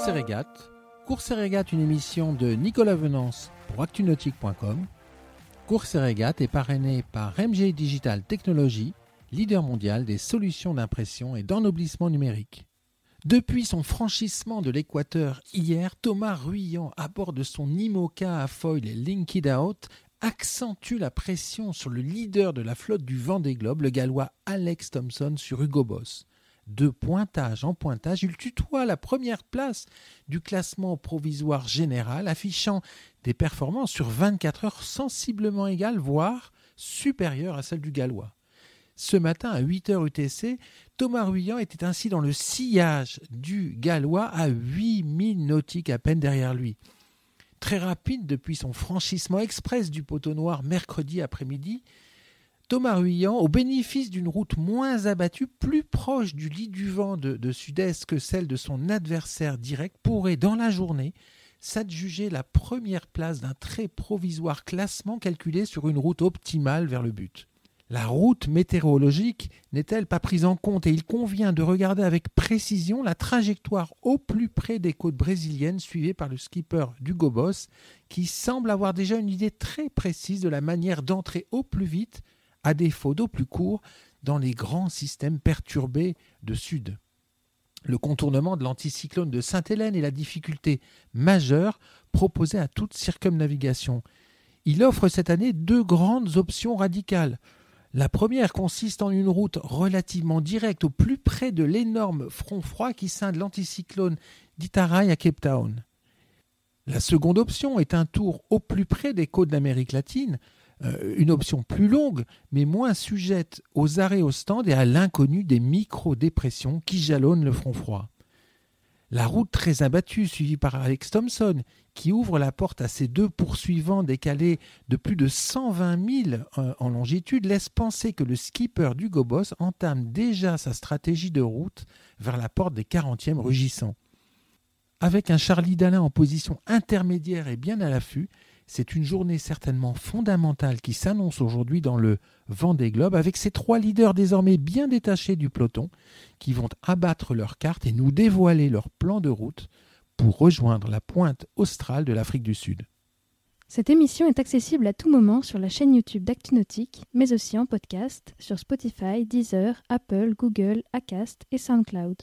Course 0.00 0.08
et 1.30 1.34
régate. 1.34 1.70
Et 1.70 1.74
une 1.74 1.82
émission 1.82 2.32
de 2.32 2.54
Nicolas 2.54 2.94
Venance 2.94 3.50
pour 3.68 3.82
actunautique.com. 3.82 4.86
Course 5.66 5.94
et 5.94 5.98
régate 5.98 6.40
est 6.40 6.48
parrainée 6.48 7.04
par 7.12 7.38
MG 7.38 7.74
Digital 7.74 8.22
Technologies, 8.22 8.94
leader 9.30 9.62
mondial 9.62 10.06
des 10.06 10.16
solutions 10.16 10.72
d'impression 10.72 11.36
et 11.36 11.42
d'ennoblissement 11.42 12.08
numérique. 12.08 12.64
Depuis 13.26 13.66
son 13.66 13.82
franchissement 13.82 14.62
de 14.62 14.70
l'équateur 14.70 15.42
hier, 15.52 15.94
Thomas 15.96 16.34
Ruyant, 16.34 16.92
à 16.96 17.08
bord 17.08 17.34
de 17.34 17.42
son 17.42 17.68
IMOCA 17.68 18.40
à 18.42 18.46
foil 18.46 18.80
Linked 18.80 19.46
Out, 19.48 19.88
accentue 20.22 20.96
la 20.96 21.10
pression 21.10 21.74
sur 21.74 21.90
le 21.90 22.00
leader 22.00 22.54
de 22.54 22.62
la 22.62 22.74
flotte 22.74 23.04
du 23.04 23.18
Vendée 23.18 23.54
Globe, 23.54 23.82
le 23.82 23.90
gallois 23.90 24.32
Alex 24.46 24.92
Thompson, 24.92 25.34
sur 25.36 25.60
Hugo 25.60 25.84
Boss. 25.84 26.24
De 26.70 26.88
pointage 26.88 27.64
en 27.64 27.74
pointage, 27.74 28.22
il 28.22 28.36
tutoie 28.36 28.86
la 28.86 28.96
première 28.96 29.42
place 29.42 29.86
du 30.28 30.40
classement 30.40 30.96
provisoire 30.96 31.66
général, 31.66 32.28
affichant 32.28 32.80
des 33.24 33.34
performances 33.34 33.90
sur 33.90 34.08
24 34.08 34.64
heures 34.66 34.82
sensiblement 34.84 35.66
égales, 35.66 35.98
voire 35.98 36.52
supérieures 36.76 37.56
à 37.56 37.62
celles 37.62 37.80
du 37.80 37.90
gallois. 37.90 38.36
Ce 38.94 39.16
matin, 39.16 39.50
à 39.50 39.60
8h 39.60 40.06
UTC, 40.06 40.58
Thomas 40.96 41.24
Ruyant 41.24 41.58
était 41.58 41.84
ainsi 41.84 42.08
dans 42.08 42.20
le 42.20 42.32
sillage 42.32 43.18
du 43.30 43.74
Gallois 43.76 44.26
à 44.26 44.46
8000 44.46 45.46
nautiques 45.46 45.90
à 45.90 45.98
peine 45.98 46.20
derrière 46.20 46.54
lui. 46.54 46.76
Très 47.58 47.78
rapide 47.78 48.26
depuis 48.26 48.54
son 48.54 48.72
franchissement 48.72 49.40
express 49.40 49.90
du 49.90 50.04
poteau 50.04 50.34
noir 50.34 50.62
mercredi 50.62 51.20
après-midi, 51.20 51.82
Thomas 52.70 52.94
Ruyant, 52.94 53.34
au 53.34 53.48
bénéfice 53.48 54.10
d'une 54.10 54.28
route 54.28 54.56
moins 54.56 55.06
abattue, 55.06 55.48
plus 55.48 55.82
proche 55.82 56.36
du 56.36 56.48
lit 56.48 56.68
du 56.68 56.88
vent 56.88 57.16
de, 57.16 57.36
de 57.36 57.50
sud-est 57.50 58.06
que 58.06 58.20
celle 58.20 58.46
de 58.46 58.54
son 58.54 58.90
adversaire 58.90 59.58
direct, 59.58 59.96
pourrait 60.04 60.36
dans 60.36 60.54
la 60.54 60.70
journée 60.70 61.12
s'adjuger 61.58 62.30
la 62.30 62.44
première 62.44 63.08
place 63.08 63.40
d'un 63.40 63.54
très 63.54 63.88
provisoire 63.88 64.64
classement 64.64 65.18
calculé 65.18 65.64
sur 65.66 65.88
une 65.88 65.98
route 65.98 66.22
optimale 66.22 66.86
vers 66.86 67.02
le 67.02 67.10
but. 67.10 67.48
La 67.88 68.06
route 68.06 68.46
météorologique 68.46 69.50
n'est-elle 69.72 70.06
pas 70.06 70.20
prise 70.20 70.44
en 70.44 70.54
compte 70.54 70.86
et 70.86 70.92
il 70.92 71.02
convient 71.02 71.52
de 71.52 71.62
regarder 71.62 72.04
avec 72.04 72.28
précision 72.36 73.02
la 73.02 73.16
trajectoire 73.16 73.94
au 74.02 74.16
plus 74.16 74.48
près 74.48 74.78
des 74.78 74.92
côtes 74.92 75.16
brésiliennes 75.16 75.80
suivie 75.80 76.14
par 76.14 76.28
le 76.28 76.36
skipper 76.36 76.86
Hugo 77.04 77.32
Boss 77.32 77.66
qui 78.08 78.26
semble 78.26 78.70
avoir 78.70 78.94
déjà 78.94 79.16
une 79.16 79.28
idée 79.28 79.50
très 79.50 79.90
précise 79.90 80.40
de 80.40 80.48
la 80.48 80.60
manière 80.60 81.02
d'entrer 81.02 81.48
au 81.50 81.64
plus 81.64 81.84
vite, 81.84 82.22
à 82.62 82.74
défaut 82.74 83.14
d'au 83.14 83.28
plus 83.28 83.46
court, 83.46 83.80
dans 84.22 84.38
les 84.38 84.52
grands 84.52 84.88
systèmes 84.88 85.40
perturbés 85.40 86.14
de 86.42 86.54
sud. 86.54 86.98
Le 87.82 87.96
contournement 87.96 88.56
de 88.56 88.64
l'anticyclone 88.64 89.30
de 89.30 89.40
Sainte-Hélène 89.40 89.96
est 89.96 90.02
la 90.02 90.10
difficulté 90.10 90.80
majeure 91.14 91.78
proposée 92.12 92.58
à 92.58 92.68
toute 92.68 92.92
circumnavigation. 92.94 94.02
Il 94.66 94.82
offre 94.82 95.08
cette 95.08 95.30
année 95.30 95.54
deux 95.54 95.82
grandes 95.82 96.36
options 96.36 96.76
radicales. 96.76 97.38
La 97.94 98.08
première 98.08 98.52
consiste 98.52 99.02
en 99.02 99.10
une 99.10 99.28
route 99.28 99.58
relativement 99.62 100.40
directe 100.40 100.84
au 100.84 100.90
plus 100.90 101.16
près 101.16 101.52
de 101.52 101.64
l'énorme 101.64 102.28
front 102.28 102.60
froid 102.60 102.92
qui 102.92 103.08
scinde 103.08 103.36
l'anticyclone 103.36 104.16
d'Itarai 104.58 105.10
à 105.10 105.16
Cape 105.16 105.40
Town. 105.40 105.82
La 106.86 107.00
seconde 107.00 107.38
option 107.38 107.80
est 107.80 107.94
un 107.94 108.04
tour 108.04 108.42
au 108.50 108.60
plus 108.60 108.84
près 108.84 109.14
des 109.14 109.26
côtes 109.26 109.48
d'Amérique 109.48 109.92
latine, 109.92 110.38
une 111.16 111.30
option 111.30 111.62
plus 111.62 111.88
longue 111.88 112.24
mais 112.52 112.64
moins 112.64 112.94
sujette 112.94 113.62
aux 113.74 114.00
arrêts 114.00 114.22
au 114.22 114.30
stand 114.30 114.68
et 114.68 114.72
à 114.72 114.84
l'inconnu 114.84 115.44
des 115.44 115.60
micro-dépressions 115.60 116.80
qui 116.86 116.98
jalonnent 116.98 117.44
le 117.44 117.52
front 117.52 117.72
froid. 117.72 118.08
La 119.12 119.26
route 119.26 119.50
très 119.50 119.82
abattue 119.82 120.28
suivie 120.28 120.56
par 120.56 120.76
Alex 120.76 121.10
Thompson, 121.10 121.62
qui 121.94 122.12
ouvre 122.12 122.38
la 122.38 122.52
porte 122.52 122.80
à 122.80 122.86
ses 122.86 123.08
deux 123.08 123.28
poursuivants 123.28 124.04
décalés 124.04 124.60
de 124.88 124.96
plus 124.96 125.16
de 125.16 125.26
120 125.26 126.24
000 126.30 126.42
euh, 126.58 126.74
en 126.78 126.88
longitude, 126.88 127.46
laisse 127.46 127.68
penser 127.68 128.12
que 128.12 128.22
le 128.22 128.36
skipper 128.36 128.92
du 128.94 129.08
Gobos 129.08 129.52
entame 129.58 130.12
déjà 130.12 130.58
sa 130.58 130.72
stratégie 130.72 131.32
de 131.32 131.40
route 131.40 131.86
vers 132.20 132.36
la 132.36 132.48
porte 132.48 132.74
des 132.74 132.84
40e 132.84 133.40
rugissants. 133.40 133.96
Avec 135.00 135.30
un 135.30 135.38
Charlie 135.38 135.76
Dalin 135.76 136.02
en 136.02 136.10
position 136.10 136.60
intermédiaire 136.66 137.48
et 137.48 137.56
bien 137.56 137.80
à 137.80 137.90
l'affût, 137.90 138.28
c'est 138.72 138.94
une 138.94 139.02
journée 139.02 139.38
certainement 139.38 139.94
fondamentale 139.94 140.80
qui 140.80 140.92
s'annonce 140.92 141.40
aujourd'hui 141.40 141.80
dans 141.80 141.96
le 141.96 142.18
Vendée 142.46 142.92
Globe 142.92 143.16
avec 143.16 143.36
ces 143.36 143.50
trois 143.50 143.80
leaders 143.80 144.14
désormais 144.14 144.58
bien 144.58 144.86
détachés 144.86 145.34
du 145.34 145.50
peloton 145.50 145.90
qui 146.38 146.52
vont 146.52 146.68
abattre 146.82 147.34
leurs 147.34 147.58
cartes 147.58 147.84
et 147.86 147.92
nous 147.92 148.12
dévoiler 148.12 148.70
leur 148.70 148.88
plan 148.88 149.20
de 149.20 149.28
route 149.28 149.66
pour 150.16 150.38
rejoindre 150.38 150.88
la 150.88 151.00
pointe 151.00 151.46
australe 151.56 152.04
de 152.04 152.12
l'Afrique 152.12 152.44
du 152.44 152.54
Sud. 152.54 152.82
Cette 153.66 153.90
émission 153.90 154.28
est 154.28 154.38
accessible 154.38 154.86
à 154.86 154.92
tout 154.92 155.10
moment 155.10 155.42
sur 155.42 155.58
la 155.58 155.68
chaîne 155.68 155.92
YouTube 155.92 156.22
d'ActuNautique, 156.22 157.02
mais 157.12 157.32
aussi 157.32 157.58
en 157.58 157.66
podcast 157.66 158.36
sur 158.38 158.56
Spotify, 158.56 159.26
Deezer, 159.26 159.82
Apple, 159.88 160.34
Google, 160.38 160.84
Acast 160.92 161.42
et 161.50 161.58
SoundCloud. 161.58 162.18